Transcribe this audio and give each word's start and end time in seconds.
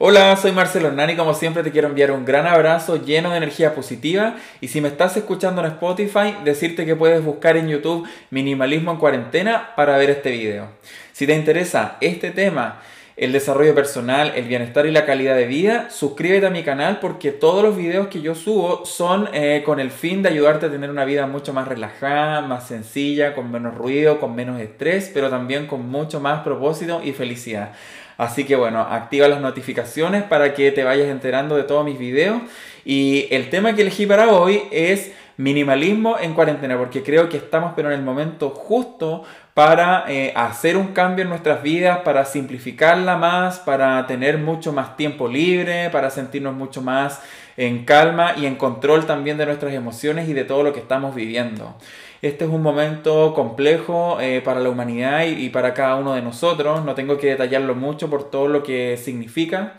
Hola, 0.00 0.36
soy 0.36 0.52
Marcelo 0.52 0.86
Hernán 0.86 1.10
y 1.10 1.16
como 1.16 1.34
siempre 1.34 1.64
te 1.64 1.72
quiero 1.72 1.88
enviar 1.88 2.12
un 2.12 2.24
gran 2.24 2.46
abrazo 2.46 3.04
lleno 3.04 3.32
de 3.32 3.38
energía 3.38 3.74
positiva 3.74 4.36
y 4.60 4.68
si 4.68 4.80
me 4.80 4.86
estás 4.86 5.16
escuchando 5.16 5.60
en 5.60 5.72
Spotify, 5.72 6.36
decirte 6.44 6.86
que 6.86 6.94
puedes 6.94 7.24
buscar 7.24 7.56
en 7.56 7.66
YouTube 7.66 8.08
Minimalismo 8.30 8.92
en 8.92 8.98
cuarentena 8.98 9.74
para 9.74 9.96
ver 9.96 10.10
este 10.10 10.30
video. 10.30 10.68
Si 11.10 11.26
te 11.26 11.34
interesa 11.34 11.96
este 12.00 12.30
tema, 12.30 12.80
el 13.18 13.32
desarrollo 13.32 13.74
personal, 13.74 14.32
el 14.36 14.46
bienestar 14.46 14.86
y 14.86 14.92
la 14.92 15.04
calidad 15.04 15.34
de 15.34 15.46
vida, 15.46 15.90
suscríbete 15.90 16.46
a 16.46 16.50
mi 16.50 16.62
canal 16.62 17.00
porque 17.00 17.32
todos 17.32 17.64
los 17.64 17.76
videos 17.76 18.06
que 18.06 18.22
yo 18.22 18.36
subo 18.36 18.86
son 18.86 19.28
eh, 19.32 19.62
con 19.66 19.80
el 19.80 19.90
fin 19.90 20.22
de 20.22 20.28
ayudarte 20.28 20.66
a 20.66 20.70
tener 20.70 20.88
una 20.88 21.04
vida 21.04 21.26
mucho 21.26 21.52
más 21.52 21.66
relajada, 21.66 22.42
más 22.42 22.68
sencilla, 22.68 23.34
con 23.34 23.50
menos 23.50 23.74
ruido, 23.74 24.20
con 24.20 24.36
menos 24.36 24.60
estrés, 24.60 25.10
pero 25.12 25.30
también 25.30 25.66
con 25.66 25.88
mucho 25.88 26.20
más 26.20 26.42
propósito 26.42 27.00
y 27.02 27.12
felicidad. 27.12 27.72
Así 28.18 28.44
que 28.44 28.56
bueno, 28.56 28.80
activa 28.80 29.26
las 29.28 29.40
notificaciones 29.40 30.22
para 30.22 30.54
que 30.54 30.70
te 30.70 30.84
vayas 30.84 31.08
enterando 31.08 31.56
de 31.56 31.64
todos 31.64 31.84
mis 31.84 31.98
videos. 31.98 32.40
Y 32.84 33.26
el 33.30 33.50
tema 33.50 33.74
que 33.74 33.82
elegí 33.82 34.06
para 34.06 34.32
hoy 34.32 34.62
es 34.70 35.12
minimalismo 35.38 36.18
en 36.20 36.34
cuarentena, 36.34 36.76
porque 36.76 37.02
creo 37.02 37.28
que 37.28 37.38
estamos 37.38 37.72
pero 37.74 37.90
en 37.90 37.98
el 37.98 38.04
momento 38.04 38.50
justo 38.50 39.22
para 39.54 40.04
eh, 40.08 40.32
hacer 40.36 40.76
un 40.76 40.88
cambio 40.88 41.22
en 41.22 41.30
nuestras 41.30 41.62
vidas, 41.62 42.00
para 42.00 42.24
simplificarla 42.24 43.16
más, 43.16 43.58
para 43.60 44.06
tener 44.06 44.38
mucho 44.38 44.72
más 44.72 44.96
tiempo 44.96 45.28
libre, 45.28 45.90
para 45.90 46.10
sentirnos 46.10 46.54
mucho 46.54 46.82
más 46.82 47.22
en 47.56 47.84
calma 47.84 48.34
y 48.36 48.46
en 48.46 48.56
control 48.56 49.06
también 49.06 49.38
de 49.38 49.46
nuestras 49.46 49.72
emociones 49.72 50.28
y 50.28 50.32
de 50.32 50.44
todo 50.44 50.62
lo 50.62 50.72
que 50.72 50.80
estamos 50.80 51.14
viviendo. 51.14 51.74
Este 52.20 52.44
es 52.44 52.50
un 52.50 52.62
momento 52.62 53.32
complejo 53.32 54.18
eh, 54.20 54.40
para 54.44 54.58
la 54.58 54.70
humanidad 54.70 55.24
y, 55.24 55.50
para 55.50 55.72
cada 55.72 55.94
uno 55.94 56.14
de 56.14 56.22
nosotros. 56.22 56.84
No 56.84 56.94
tengo 56.94 57.16
que 57.16 57.28
detallarlo 57.28 57.76
mucho 57.76 58.10
por 58.10 58.28
todo 58.28 58.48
lo 58.48 58.64
que 58.64 58.96
significa, 58.96 59.74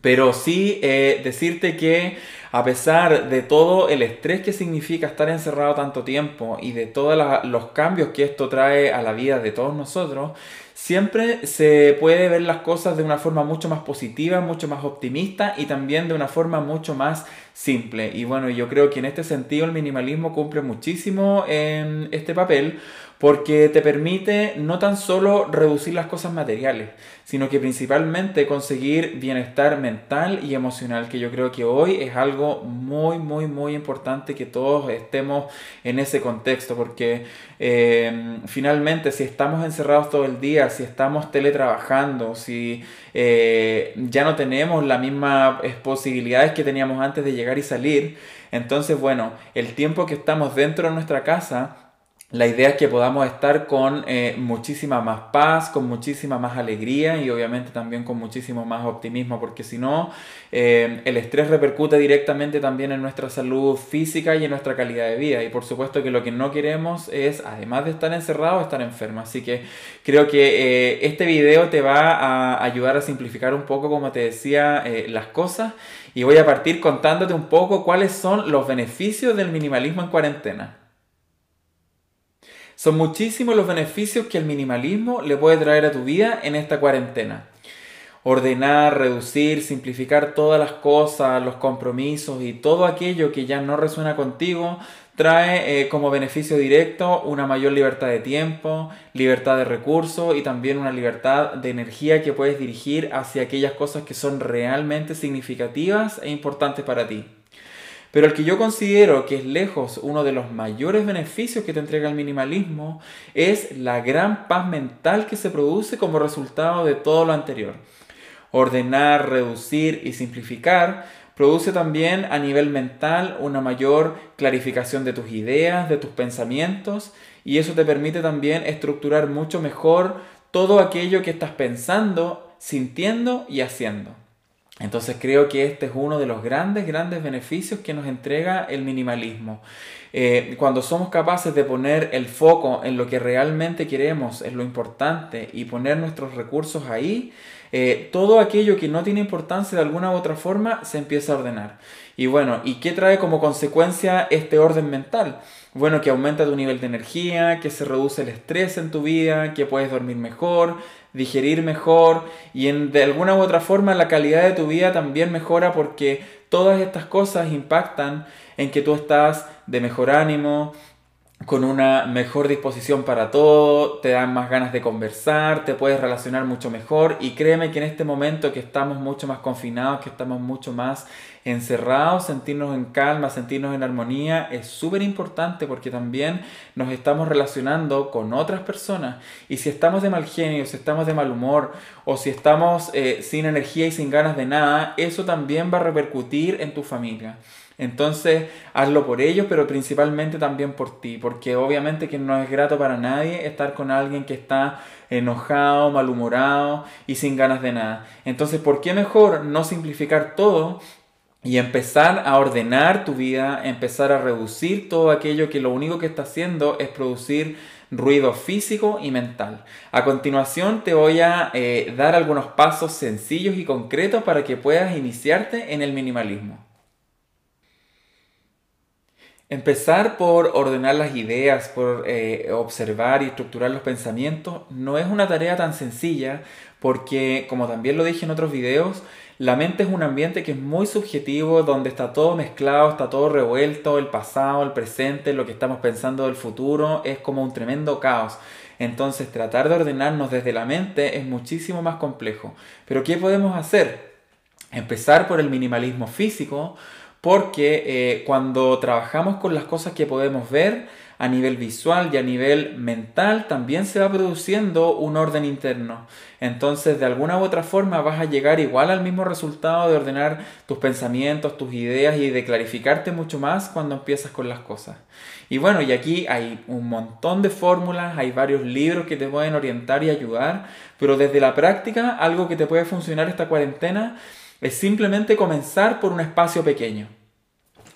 pero 0.00 0.32
sí 0.32 0.80
eh, 0.82 1.20
decirte 1.24 1.76
que 1.76 2.16
a 2.52 2.62
pesar 2.62 3.30
de 3.30 3.42
todo 3.42 3.88
el 3.88 4.02
estrés 4.02 4.42
que 4.42 4.52
significa 4.52 5.08
estar 5.08 5.28
encerrado 5.28 5.74
tanto 5.74 6.04
tiempo 6.04 6.56
y 6.62 6.70
de 6.70 6.86
todos 6.86 7.18
los 7.44 7.66
cambios 7.72 8.10
que 8.10 8.22
esto 8.22 8.48
trae 8.48 8.92
a 8.92 9.02
la 9.02 9.12
vida 9.12 9.40
de 9.40 9.50
todos 9.50 9.74
nosotros, 9.74 10.38
siempre 10.72 11.46
se 11.48 11.96
puede 11.98 12.28
ver 12.28 12.42
las 12.42 12.58
cosas 12.58 12.96
de 12.96 13.02
una 13.02 13.18
forma 13.18 13.42
mucho 13.42 13.68
más 13.68 13.80
positiva, 13.80 14.40
mucho 14.40 14.68
más 14.68 14.84
optimista 14.84 15.54
y 15.56 15.66
también 15.66 16.06
de 16.06 16.14
una 16.14 16.28
forma 16.28 16.60
mucho 16.60 16.94
más 16.94 17.26
simple. 17.54 18.10
Y 18.14 18.24
bueno, 18.24 18.48
yo 18.50 18.68
creo 18.68 18.90
que 18.90 19.00
en 19.00 19.06
este 19.06 19.24
sentido 19.24 19.64
el 19.64 19.72
minimalismo 19.72 20.32
cumple 20.32 20.60
muchísimo 20.62 21.44
en 21.48 22.08
este 22.12 22.34
papel 22.34 22.78
porque 23.24 23.70
te 23.70 23.80
permite 23.80 24.52
no 24.58 24.78
tan 24.78 24.98
solo 24.98 25.46
reducir 25.50 25.94
las 25.94 26.08
cosas 26.08 26.30
materiales, 26.34 26.90
sino 27.24 27.48
que 27.48 27.58
principalmente 27.58 28.46
conseguir 28.46 29.18
bienestar 29.18 29.78
mental 29.78 30.40
y 30.42 30.54
emocional, 30.54 31.08
que 31.08 31.18
yo 31.18 31.30
creo 31.30 31.50
que 31.50 31.64
hoy 31.64 32.02
es 32.02 32.16
algo 32.16 32.64
muy, 32.64 33.18
muy, 33.18 33.46
muy 33.46 33.74
importante 33.74 34.34
que 34.34 34.44
todos 34.44 34.90
estemos 34.90 35.46
en 35.84 36.00
ese 36.00 36.20
contexto, 36.20 36.76
porque 36.76 37.24
eh, 37.58 38.40
finalmente 38.44 39.10
si 39.10 39.22
estamos 39.22 39.64
encerrados 39.64 40.10
todo 40.10 40.26
el 40.26 40.38
día, 40.38 40.68
si 40.68 40.82
estamos 40.82 41.32
teletrabajando, 41.32 42.34
si 42.34 42.84
eh, 43.14 43.94
ya 43.96 44.24
no 44.24 44.36
tenemos 44.36 44.84
las 44.84 45.00
mismas 45.00 45.62
posibilidades 45.82 46.52
que 46.52 46.62
teníamos 46.62 47.00
antes 47.00 47.24
de 47.24 47.32
llegar 47.32 47.56
y 47.56 47.62
salir, 47.62 48.18
entonces 48.52 49.00
bueno, 49.00 49.32
el 49.54 49.74
tiempo 49.74 50.04
que 50.04 50.12
estamos 50.12 50.54
dentro 50.54 50.88
de 50.88 50.94
nuestra 50.94 51.24
casa, 51.24 51.83
la 52.34 52.48
idea 52.48 52.70
es 52.70 52.74
que 52.74 52.88
podamos 52.88 53.24
estar 53.26 53.68
con 53.68 54.04
eh, 54.08 54.34
muchísima 54.36 55.00
más 55.00 55.20
paz, 55.32 55.70
con 55.70 55.86
muchísima 55.86 56.36
más 56.36 56.58
alegría 56.58 57.22
y 57.22 57.30
obviamente 57.30 57.70
también 57.70 58.02
con 58.02 58.18
muchísimo 58.18 58.64
más 58.64 58.84
optimismo, 58.86 59.38
porque 59.38 59.62
si 59.62 59.78
no, 59.78 60.10
eh, 60.50 61.00
el 61.04 61.16
estrés 61.16 61.48
repercute 61.48 61.96
directamente 61.96 62.58
también 62.58 62.90
en 62.90 63.00
nuestra 63.00 63.30
salud 63.30 63.76
física 63.76 64.34
y 64.34 64.42
en 64.42 64.50
nuestra 64.50 64.74
calidad 64.74 65.06
de 65.06 65.14
vida. 65.14 65.44
Y 65.44 65.48
por 65.48 65.62
supuesto 65.64 66.02
que 66.02 66.10
lo 66.10 66.24
que 66.24 66.32
no 66.32 66.50
queremos 66.50 67.08
es, 67.12 67.40
además 67.46 67.84
de 67.84 67.92
estar 67.92 68.12
encerrado, 68.12 68.60
estar 68.60 68.82
enfermo. 68.82 69.20
Así 69.20 69.44
que 69.44 69.62
creo 70.02 70.26
que 70.26 70.94
eh, 70.94 71.06
este 71.06 71.26
video 71.26 71.68
te 71.68 71.82
va 71.82 72.16
a 72.16 72.64
ayudar 72.64 72.96
a 72.96 73.00
simplificar 73.00 73.54
un 73.54 73.62
poco, 73.62 73.88
como 73.88 74.10
te 74.10 74.18
decía, 74.18 74.82
las 75.06 75.28
cosas. 75.28 75.74
Y 76.14 76.24
voy 76.24 76.38
a 76.38 76.44
partir 76.44 76.80
contándote 76.80 77.32
un 77.32 77.44
poco 77.44 77.84
cuáles 77.84 78.10
son 78.10 78.50
los 78.50 78.66
beneficios 78.66 79.36
del 79.36 79.52
minimalismo 79.52 80.02
en 80.02 80.08
cuarentena. 80.08 80.83
Son 82.76 82.96
muchísimos 82.96 83.54
los 83.56 83.66
beneficios 83.66 84.26
que 84.26 84.38
el 84.38 84.44
minimalismo 84.44 85.22
le 85.22 85.36
puede 85.36 85.58
traer 85.58 85.86
a 85.86 85.92
tu 85.92 86.04
vida 86.04 86.40
en 86.42 86.54
esta 86.54 86.80
cuarentena. 86.80 87.44
Ordenar, 88.22 88.98
reducir, 88.98 89.62
simplificar 89.62 90.34
todas 90.34 90.58
las 90.58 90.72
cosas, 90.72 91.42
los 91.42 91.56
compromisos 91.56 92.42
y 92.42 92.54
todo 92.54 92.86
aquello 92.86 93.32
que 93.32 93.46
ya 93.46 93.60
no 93.60 93.76
resuena 93.76 94.16
contigo 94.16 94.78
trae 95.16 95.80
eh, 95.80 95.88
como 95.88 96.10
beneficio 96.10 96.56
directo 96.56 97.22
una 97.22 97.46
mayor 97.46 97.72
libertad 97.72 98.08
de 98.08 98.18
tiempo, 98.18 98.90
libertad 99.12 99.56
de 99.56 99.64
recursos 99.64 100.36
y 100.36 100.42
también 100.42 100.78
una 100.78 100.90
libertad 100.90 101.54
de 101.54 101.70
energía 101.70 102.22
que 102.22 102.32
puedes 102.32 102.58
dirigir 102.58 103.10
hacia 103.12 103.42
aquellas 103.42 103.72
cosas 103.72 104.02
que 104.02 104.14
son 104.14 104.40
realmente 104.40 105.14
significativas 105.14 106.20
e 106.22 106.30
importantes 106.30 106.84
para 106.84 107.06
ti. 107.06 107.24
Pero 108.14 108.28
el 108.28 108.32
que 108.32 108.44
yo 108.44 108.58
considero 108.58 109.26
que 109.26 109.34
es 109.34 109.44
lejos 109.44 109.98
uno 110.00 110.22
de 110.22 110.30
los 110.30 110.52
mayores 110.52 111.04
beneficios 111.04 111.64
que 111.64 111.72
te 111.72 111.80
entrega 111.80 112.08
el 112.08 112.14
minimalismo 112.14 113.00
es 113.34 113.76
la 113.76 114.02
gran 114.02 114.46
paz 114.46 114.68
mental 114.68 115.26
que 115.26 115.34
se 115.34 115.50
produce 115.50 115.98
como 115.98 116.20
resultado 116.20 116.84
de 116.84 116.94
todo 116.94 117.24
lo 117.24 117.32
anterior. 117.32 117.74
Ordenar, 118.52 119.30
reducir 119.30 120.02
y 120.04 120.12
simplificar 120.12 121.06
produce 121.34 121.72
también 121.72 122.26
a 122.26 122.38
nivel 122.38 122.70
mental 122.70 123.36
una 123.40 123.60
mayor 123.60 124.14
clarificación 124.36 125.04
de 125.04 125.12
tus 125.12 125.32
ideas, 125.32 125.88
de 125.88 125.96
tus 125.96 126.10
pensamientos 126.10 127.12
y 127.44 127.58
eso 127.58 127.72
te 127.72 127.84
permite 127.84 128.20
también 128.20 128.62
estructurar 128.64 129.26
mucho 129.26 129.60
mejor 129.60 130.20
todo 130.52 130.78
aquello 130.78 131.22
que 131.22 131.32
estás 131.32 131.50
pensando, 131.50 132.54
sintiendo 132.60 133.44
y 133.48 133.62
haciendo. 133.62 134.23
Entonces 134.80 135.16
creo 135.20 135.48
que 135.48 135.66
este 135.66 135.86
es 135.86 135.92
uno 135.94 136.18
de 136.18 136.26
los 136.26 136.42
grandes, 136.42 136.86
grandes 136.86 137.22
beneficios 137.22 137.80
que 137.80 137.94
nos 137.94 138.06
entrega 138.06 138.64
el 138.64 138.82
minimalismo. 138.82 139.62
Eh, 140.12 140.56
cuando 140.58 140.82
somos 140.82 141.10
capaces 141.10 141.54
de 141.54 141.64
poner 141.64 142.10
el 142.12 142.26
foco 142.26 142.82
en 142.84 142.96
lo 142.96 143.06
que 143.06 143.20
realmente 143.20 143.86
queremos, 143.86 144.42
en 144.42 144.56
lo 144.56 144.64
importante, 144.64 145.48
y 145.52 145.64
poner 145.66 145.96
nuestros 145.96 146.34
recursos 146.34 146.88
ahí, 146.90 147.32
eh, 147.70 148.08
todo 148.12 148.40
aquello 148.40 148.76
que 148.76 148.88
no 148.88 149.02
tiene 149.02 149.20
importancia 149.20 149.76
de 149.76 149.84
alguna 149.84 150.10
u 150.10 150.14
otra 150.14 150.36
forma 150.36 150.84
se 150.84 150.98
empieza 150.98 151.32
a 151.32 151.38
ordenar. 151.38 151.78
Y 152.16 152.26
bueno, 152.26 152.60
¿y 152.64 152.74
qué 152.74 152.92
trae 152.92 153.18
como 153.18 153.40
consecuencia 153.40 154.28
este 154.30 154.58
orden 154.58 154.90
mental? 154.90 155.40
Bueno, 155.74 156.00
que 156.00 156.10
aumenta 156.10 156.44
tu 156.44 156.54
nivel 156.54 156.78
de 156.78 156.86
energía, 156.86 157.58
que 157.58 157.68
se 157.68 157.84
reduce 157.84 158.22
el 158.22 158.28
estrés 158.28 158.78
en 158.78 158.92
tu 158.92 159.02
vida, 159.02 159.54
que 159.54 159.66
puedes 159.66 159.90
dormir 159.90 160.14
mejor, 160.14 160.76
digerir 161.12 161.62
mejor 161.62 162.22
y 162.52 162.68
en, 162.68 162.92
de 162.92 163.02
alguna 163.02 163.34
u 163.34 163.40
otra 163.40 163.58
forma 163.58 163.92
la 163.96 164.06
calidad 164.06 164.44
de 164.44 164.52
tu 164.52 164.68
vida 164.68 164.92
también 164.92 165.32
mejora 165.32 165.72
porque 165.72 166.24
todas 166.48 166.80
estas 166.80 167.06
cosas 167.06 167.52
impactan 167.52 168.24
en 168.56 168.70
que 168.70 168.82
tú 168.82 168.94
estás 168.94 169.48
de 169.66 169.80
mejor 169.80 170.10
ánimo, 170.10 170.74
con 171.46 171.64
una 171.64 172.06
mejor 172.06 172.48
disposición 172.48 173.02
para 173.02 173.30
todo, 173.30 173.98
te 173.98 174.10
dan 174.10 174.32
más 174.32 174.48
ganas 174.48 174.72
de 174.72 174.80
conversar, 174.80 175.64
te 175.64 175.74
puedes 175.74 176.00
relacionar 176.00 176.44
mucho 176.44 176.70
mejor 176.70 177.16
y 177.20 177.32
créeme 177.32 177.70
que 177.70 177.80
en 177.80 177.84
este 177.84 178.04
momento 178.04 178.52
que 178.52 178.60
estamos 178.60 178.98
mucho 178.98 179.26
más 179.26 179.40
confinados, 179.40 180.00
que 180.00 180.08
estamos 180.08 180.40
mucho 180.40 180.72
más 180.72 181.06
encerrados, 181.44 182.26
sentirnos 182.26 182.74
en 182.74 182.86
calma, 182.86 183.28
sentirnos 183.28 183.74
en 183.74 183.82
armonía 183.82 184.48
es 184.50 184.66
súper 184.66 185.02
importante 185.02 185.66
porque 185.66 185.90
también 185.90 186.40
nos 186.74 186.90
estamos 186.90 187.28
relacionando 187.28 188.10
con 188.10 188.32
otras 188.32 188.60
personas 188.60 189.16
y 189.48 189.58
si 189.58 189.68
estamos 189.68 190.02
de 190.02 190.10
mal 190.10 190.24
genio, 190.24 190.64
si 190.64 190.76
estamos 190.76 191.06
de 191.06 191.14
mal 191.14 191.30
humor 191.30 191.72
o 192.04 192.16
si 192.16 192.30
estamos 192.30 192.90
eh, 192.94 193.20
sin 193.22 193.44
energía 193.44 193.86
y 193.86 193.92
sin 193.92 194.10
ganas 194.10 194.36
de 194.36 194.46
nada, 194.46 194.94
eso 194.96 195.24
también 195.24 195.70
va 195.72 195.78
a 195.78 195.82
repercutir 195.82 196.60
en 196.60 196.72
tu 196.72 196.82
familia. 196.82 197.36
Entonces, 197.76 198.48
hazlo 198.72 199.04
por 199.04 199.20
ellos, 199.20 199.46
pero 199.48 199.66
principalmente 199.66 200.38
también 200.38 200.74
por 200.74 201.00
ti, 201.00 201.18
porque 201.18 201.56
obviamente 201.56 202.08
que 202.08 202.20
no 202.20 202.40
es 202.40 202.48
grato 202.48 202.78
para 202.78 202.96
nadie 202.96 203.46
estar 203.46 203.74
con 203.74 203.90
alguien 203.90 204.24
que 204.24 204.34
está 204.34 204.80
enojado, 205.10 205.90
malhumorado 205.90 206.84
y 207.08 207.16
sin 207.16 207.36
ganas 207.36 207.62
de 207.62 207.72
nada. 207.72 208.06
Entonces, 208.24 208.60
¿por 208.60 208.80
qué 208.80 208.94
mejor 208.94 209.44
no 209.44 209.64
simplificar 209.64 210.36
todo 210.36 210.80
y 211.44 211.58
empezar 211.58 212.22
a 212.26 212.38
ordenar 212.38 213.04
tu 213.04 213.14
vida, 213.14 213.60
empezar 213.64 214.10
a 214.10 214.20
reducir 214.20 214.88
todo 214.88 215.10
aquello 215.10 215.50
que 215.50 215.60
lo 215.60 215.70
único 215.70 215.98
que 215.98 216.06
está 216.06 216.22
haciendo 216.22 216.78
es 216.80 216.88
producir 216.88 217.58
ruido 217.90 218.32
físico 218.32 218.98
y 219.00 219.10
mental. 219.10 219.62
A 219.92 220.04
continuación 220.04 220.82
te 220.82 220.94
voy 220.94 221.20
a 221.20 221.50
eh, 221.52 221.92
dar 221.96 222.14
algunos 222.14 222.46
pasos 222.46 222.92
sencillos 222.92 223.56
y 223.56 223.66
concretos 223.66 224.22
para 224.24 224.42
que 224.42 224.56
puedas 224.56 224.96
iniciarte 224.96 225.74
en 225.74 225.82
el 225.82 225.92
minimalismo. 225.92 226.64
Empezar 229.50 230.16
por 230.16 230.52
ordenar 230.54 230.94
las 230.94 231.14
ideas, 231.14 231.68
por 231.68 232.04
eh, 232.08 232.50
observar 232.52 233.22
y 233.22 233.26
estructurar 233.26 233.70
los 233.70 233.82
pensamientos, 233.82 234.62
no 234.70 234.96
es 234.96 235.06
una 235.06 235.28
tarea 235.28 235.54
tan 235.56 235.74
sencilla 235.74 236.42
porque, 236.80 237.46
como 237.48 237.68
también 237.68 237.98
lo 237.98 238.04
dije 238.04 238.24
en 238.24 238.30
otros 238.30 238.50
videos, 238.50 239.02
la 239.38 239.56
mente 239.56 239.82
es 239.82 239.88
un 239.88 240.02
ambiente 240.02 240.44
que 240.44 240.52
es 240.52 240.58
muy 240.58 240.86
subjetivo, 240.86 241.64
donde 241.64 241.88
está 241.88 242.12
todo 242.12 242.36
mezclado, 242.36 242.90
está 242.90 243.10
todo 243.10 243.28
revuelto, 243.28 243.98
el 243.98 244.06
pasado, 244.06 244.62
el 244.62 244.72
presente, 244.72 245.32
lo 245.32 245.44
que 245.44 245.52
estamos 245.52 245.78
pensando 245.78 246.26
del 246.26 246.36
futuro, 246.36 247.02
es 247.04 247.18
como 247.18 247.42
un 247.42 247.52
tremendo 247.52 247.98
caos. 247.98 248.38
Entonces 248.78 249.30
tratar 249.32 249.68
de 249.68 249.74
ordenarnos 249.74 250.30
desde 250.30 250.52
la 250.52 250.64
mente 250.64 251.18
es 251.18 251.24
muchísimo 251.24 251.82
más 251.82 251.96
complejo. 251.96 252.54
Pero 252.86 253.02
¿qué 253.02 253.16
podemos 253.16 253.56
hacer? 253.56 254.14
Empezar 254.70 255.26
por 255.26 255.40
el 255.40 255.50
minimalismo 255.50 256.06
físico, 256.06 256.76
porque 257.20 257.84
eh, 257.86 258.24
cuando 258.26 258.78
trabajamos 258.78 259.36
con 259.36 259.54
las 259.54 259.64
cosas 259.64 259.94
que 259.94 260.06
podemos 260.06 260.50
ver 260.50 260.88
a 261.18 261.28
nivel 261.28 261.56
visual 261.56 262.10
y 262.12 262.16
a 262.16 262.22
nivel 262.22 262.76
mental, 262.76 263.46
también 263.48 263.86
se 263.86 264.00
va 264.00 264.10
produciendo 264.10 264.96
un 264.96 265.16
orden 265.16 265.44
interno. 265.44 266.06
Entonces, 266.40 266.98
de 267.00 267.06
alguna 267.06 267.38
u 267.38 267.42
otra 267.42 267.62
forma 267.62 268.00
vas 268.00 268.20
a 268.20 268.24
llegar 268.24 268.60
igual 268.60 268.90
al 268.90 269.02
mismo 269.02 269.24
resultado 269.24 269.88
de 269.88 269.96
ordenar 269.96 270.44
tus 270.66 270.78
pensamientos, 270.78 271.56
tus 271.56 271.72
ideas 271.72 272.16
y 272.16 272.30
de 272.30 272.44
clarificarte 272.44 273.12
mucho 273.12 273.38
más 273.38 273.68
cuando 273.68 273.94
empiezas 273.94 274.30
con 274.30 274.48
las 274.48 274.60
cosas. 274.60 274.96
Y 275.48 275.58
bueno, 275.58 275.80
y 275.80 275.92
aquí 275.92 276.26
hay 276.26 276.62
un 276.66 276.88
montón 276.88 277.42
de 277.42 277.50
fórmulas, 277.50 278.18
hay 278.18 278.32
varios 278.32 278.62
libros 278.62 279.06
que 279.06 279.16
te 279.16 279.28
pueden 279.28 279.54
orientar 279.54 280.02
y 280.02 280.10
ayudar, 280.10 280.66
pero 280.98 281.16
desde 281.16 281.40
la 281.40 281.54
práctica, 281.54 282.16
algo 282.16 282.48
que 282.48 282.56
te 282.56 282.66
puede 282.66 282.84
funcionar 282.84 283.28
esta 283.28 283.48
cuarentena 283.48 284.16
es 284.60 284.74
simplemente 284.74 285.36
comenzar 285.36 286.00
por 286.00 286.12
un 286.12 286.20
espacio 286.20 286.64
pequeño. 286.64 287.08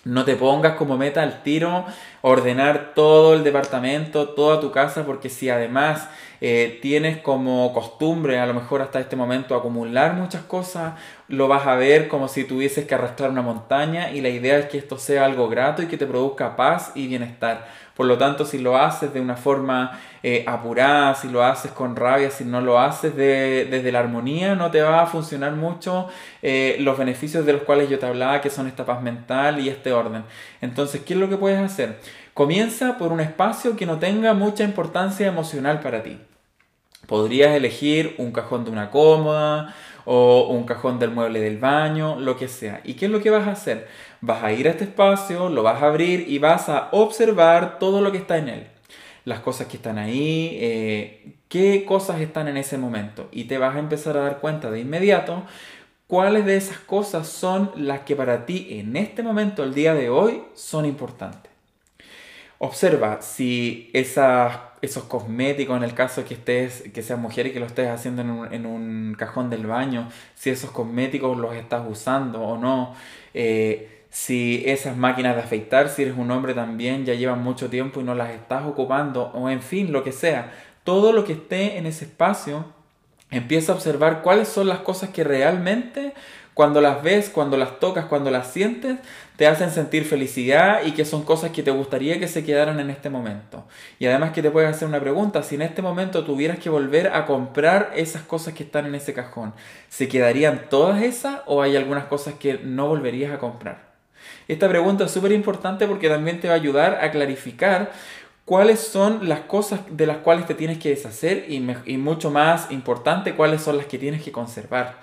No 0.04 0.24
te 0.24 0.36
pongas 0.36 0.76
como 0.76 0.96
meta 0.96 1.22
al 1.22 1.42
tiro 1.42 1.84
ordenar 2.20 2.92
todo 2.94 3.34
el 3.34 3.44
departamento, 3.44 4.30
toda 4.30 4.60
tu 4.60 4.70
casa, 4.70 5.04
porque 5.04 5.28
si 5.28 5.50
además 5.50 6.08
eh, 6.40 6.78
tienes 6.80 7.18
como 7.18 7.72
costumbre 7.72 8.38
a 8.38 8.46
lo 8.46 8.54
mejor 8.54 8.82
hasta 8.82 9.00
este 9.00 9.16
momento 9.16 9.54
acumular 9.54 10.14
muchas 10.14 10.42
cosas, 10.42 10.94
lo 11.28 11.48
vas 11.48 11.66
a 11.66 11.74
ver 11.74 12.08
como 12.08 12.28
si 12.28 12.44
tuvieses 12.44 12.86
que 12.86 12.94
arrastrar 12.94 13.30
una 13.30 13.42
montaña 13.42 14.10
y 14.12 14.20
la 14.20 14.28
idea 14.28 14.58
es 14.58 14.66
que 14.66 14.78
esto 14.78 14.98
sea 14.98 15.24
algo 15.24 15.48
grato 15.48 15.82
y 15.82 15.86
que 15.86 15.98
te 15.98 16.06
produzca 16.06 16.56
paz 16.56 16.92
y 16.94 17.06
bienestar. 17.06 17.66
Por 17.98 18.06
lo 18.06 18.16
tanto, 18.16 18.44
si 18.44 18.58
lo 18.58 18.76
haces 18.76 19.12
de 19.12 19.20
una 19.20 19.34
forma 19.34 19.98
eh, 20.22 20.44
apurada, 20.46 21.16
si 21.16 21.28
lo 21.28 21.42
haces 21.42 21.72
con 21.72 21.96
rabia, 21.96 22.30
si 22.30 22.44
no 22.44 22.60
lo 22.60 22.78
haces 22.78 23.16
desde 23.16 23.90
la 23.90 23.98
armonía, 23.98 24.54
no 24.54 24.70
te 24.70 24.80
va 24.82 25.02
a 25.02 25.06
funcionar 25.06 25.56
mucho 25.56 26.06
eh, 26.40 26.76
los 26.78 26.96
beneficios 26.96 27.44
de 27.44 27.54
los 27.54 27.62
cuales 27.62 27.90
yo 27.90 27.98
te 27.98 28.06
hablaba, 28.06 28.40
que 28.40 28.50
son 28.50 28.68
esta 28.68 28.86
paz 28.86 29.02
mental 29.02 29.58
y 29.58 29.68
este 29.68 29.92
orden. 29.92 30.22
Entonces, 30.60 31.00
¿qué 31.04 31.14
es 31.14 31.18
lo 31.18 31.28
que 31.28 31.36
puedes 31.36 31.58
hacer? 31.58 31.98
Comienza 32.38 32.98
por 32.98 33.10
un 33.10 33.18
espacio 33.18 33.74
que 33.74 33.84
no 33.84 33.98
tenga 33.98 34.32
mucha 34.32 34.62
importancia 34.62 35.26
emocional 35.26 35.80
para 35.80 36.04
ti. 36.04 36.18
Podrías 37.08 37.50
elegir 37.56 38.14
un 38.18 38.30
cajón 38.30 38.64
de 38.64 38.70
una 38.70 38.92
cómoda 38.92 39.74
o 40.04 40.46
un 40.46 40.62
cajón 40.62 41.00
del 41.00 41.10
mueble 41.10 41.40
del 41.40 41.58
baño, 41.58 42.14
lo 42.20 42.36
que 42.36 42.46
sea. 42.46 42.80
¿Y 42.84 42.94
qué 42.94 43.06
es 43.06 43.10
lo 43.10 43.20
que 43.20 43.30
vas 43.30 43.48
a 43.48 43.50
hacer? 43.50 43.88
Vas 44.20 44.44
a 44.44 44.52
ir 44.52 44.68
a 44.68 44.70
este 44.70 44.84
espacio, 44.84 45.48
lo 45.48 45.64
vas 45.64 45.82
a 45.82 45.86
abrir 45.86 46.26
y 46.28 46.38
vas 46.38 46.68
a 46.68 46.90
observar 46.92 47.80
todo 47.80 48.02
lo 48.02 48.12
que 48.12 48.18
está 48.18 48.38
en 48.38 48.50
él. 48.50 48.66
Las 49.24 49.40
cosas 49.40 49.66
que 49.66 49.76
están 49.76 49.98
ahí, 49.98 50.58
eh, 50.60 51.38
qué 51.48 51.84
cosas 51.84 52.20
están 52.20 52.46
en 52.46 52.56
ese 52.56 52.78
momento. 52.78 53.26
Y 53.32 53.46
te 53.46 53.58
vas 53.58 53.74
a 53.74 53.80
empezar 53.80 54.16
a 54.16 54.20
dar 54.20 54.38
cuenta 54.38 54.70
de 54.70 54.78
inmediato 54.78 55.42
cuáles 56.06 56.46
de 56.46 56.56
esas 56.56 56.78
cosas 56.78 57.26
son 57.26 57.72
las 57.74 58.02
que 58.02 58.14
para 58.14 58.46
ti 58.46 58.68
en 58.78 58.96
este 58.96 59.24
momento, 59.24 59.64
el 59.64 59.74
día 59.74 59.92
de 59.92 60.08
hoy, 60.08 60.44
son 60.54 60.84
importantes. 60.84 61.57
Observa 62.58 63.22
si 63.22 63.90
esos 63.92 65.04
cosméticos, 65.04 65.76
en 65.76 65.84
el 65.84 65.94
caso 65.94 66.24
que 66.24 66.34
estés, 66.34 66.82
que 66.92 67.02
seas 67.02 67.18
mujer 67.18 67.46
y 67.46 67.52
que 67.52 67.60
lo 67.60 67.66
estés 67.66 67.88
haciendo 67.88 68.22
en 68.22 68.30
un, 68.30 68.52
en 68.52 68.66
un 68.66 69.14
cajón 69.16 69.48
del 69.48 69.66
baño, 69.66 70.08
si 70.34 70.50
esos 70.50 70.70
cosméticos 70.72 71.36
los 71.38 71.54
estás 71.54 71.82
usando 71.88 72.42
o 72.42 72.58
no. 72.58 72.94
Eh, 73.34 73.98
si 74.10 74.62
esas 74.66 74.96
máquinas 74.96 75.36
de 75.36 75.42
afeitar, 75.42 75.88
si 75.88 76.02
eres 76.02 76.16
un 76.16 76.30
hombre 76.30 76.54
también, 76.54 77.04
ya 77.04 77.14
llevan 77.14 77.42
mucho 77.42 77.68
tiempo 77.68 78.00
y 78.00 78.04
no 78.04 78.14
las 78.14 78.30
estás 78.30 78.64
ocupando, 78.66 79.30
o 79.34 79.50
en 79.50 79.62
fin, 79.62 79.92
lo 79.92 80.02
que 80.02 80.12
sea, 80.12 80.52
todo 80.82 81.12
lo 81.12 81.24
que 81.24 81.34
esté 81.34 81.76
en 81.76 81.86
ese 81.86 82.06
espacio, 82.06 82.64
empieza 83.30 83.72
a 83.72 83.74
observar 83.74 84.22
cuáles 84.22 84.48
son 84.48 84.68
las 84.68 84.78
cosas 84.80 85.10
que 85.10 85.24
realmente 85.24 86.14
cuando 86.58 86.80
las 86.80 87.04
ves, 87.04 87.30
cuando 87.30 87.56
las 87.56 87.78
tocas, 87.78 88.06
cuando 88.06 88.32
las 88.32 88.48
sientes, 88.48 88.98
te 89.36 89.46
hacen 89.46 89.70
sentir 89.70 90.04
felicidad 90.04 90.84
y 90.84 90.90
que 90.90 91.04
son 91.04 91.22
cosas 91.22 91.52
que 91.52 91.62
te 91.62 91.70
gustaría 91.70 92.18
que 92.18 92.26
se 92.26 92.44
quedaran 92.44 92.80
en 92.80 92.90
este 92.90 93.10
momento. 93.10 93.64
Y 94.00 94.06
además 94.06 94.32
que 94.32 94.42
te 94.42 94.50
puedes 94.50 94.68
hacer 94.68 94.88
una 94.88 94.98
pregunta, 94.98 95.44
si 95.44 95.54
en 95.54 95.62
este 95.62 95.82
momento 95.82 96.24
tuvieras 96.24 96.58
que 96.58 96.68
volver 96.68 97.14
a 97.14 97.26
comprar 97.26 97.92
esas 97.94 98.22
cosas 98.22 98.54
que 98.54 98.64
están 98.64 98.86
en 98.86 98.96
ese 98.96 99.14
cajón, 99.14 99.54
¿se 99.88 100.08
quedarían 100.08 100.64
todas 100.68 101.00
esas 101.00 101.42
o 101.46 101.62
hay 101.62 101.76
algunas 101.76 102.06
cosas 102.06 102.34
que 102.34 102.54
no 102.54 102.88
volverías 102.88 103.32
a 103.32 103.38
comprar? 103.38 103.92
Esta 104.48 104.68
pregunta 104.68 105.04
es 105.04 105.12
súper 105.12 105.30
importante 105.30 105.86
porque 105.86 106.08
también 106.08 106.40
te 106.40 106.48
va 106.48 106.54
a 106.54 106.56
ayudar 106.56 106.98
a 107.04 107.12
clarificar 107.12 107.92
cuáles 108.44 108.80
son 108.80 109.28
las 109.28 109.42
cosas 109.42 109.78
de 109.90 110.06
las 110.06 110.16
cuales 110.16 110.46
te 110.46 110.54
tienes 110.54 110.78
que 110.78 110.88
deshacer 110.88 111.44
y, 111.48 111.64
y, 111.86 111.98
mucho 111.98 112.32
más 112.32 112.72
importante, 112.72 113.36
cuáles 113.36 113.62
son 113.62 113.76
las 113.76 113.86
que 113.86 113.96
tienes 113.96 114.24
que 114.24 114.32
conservar. 114.32 114.96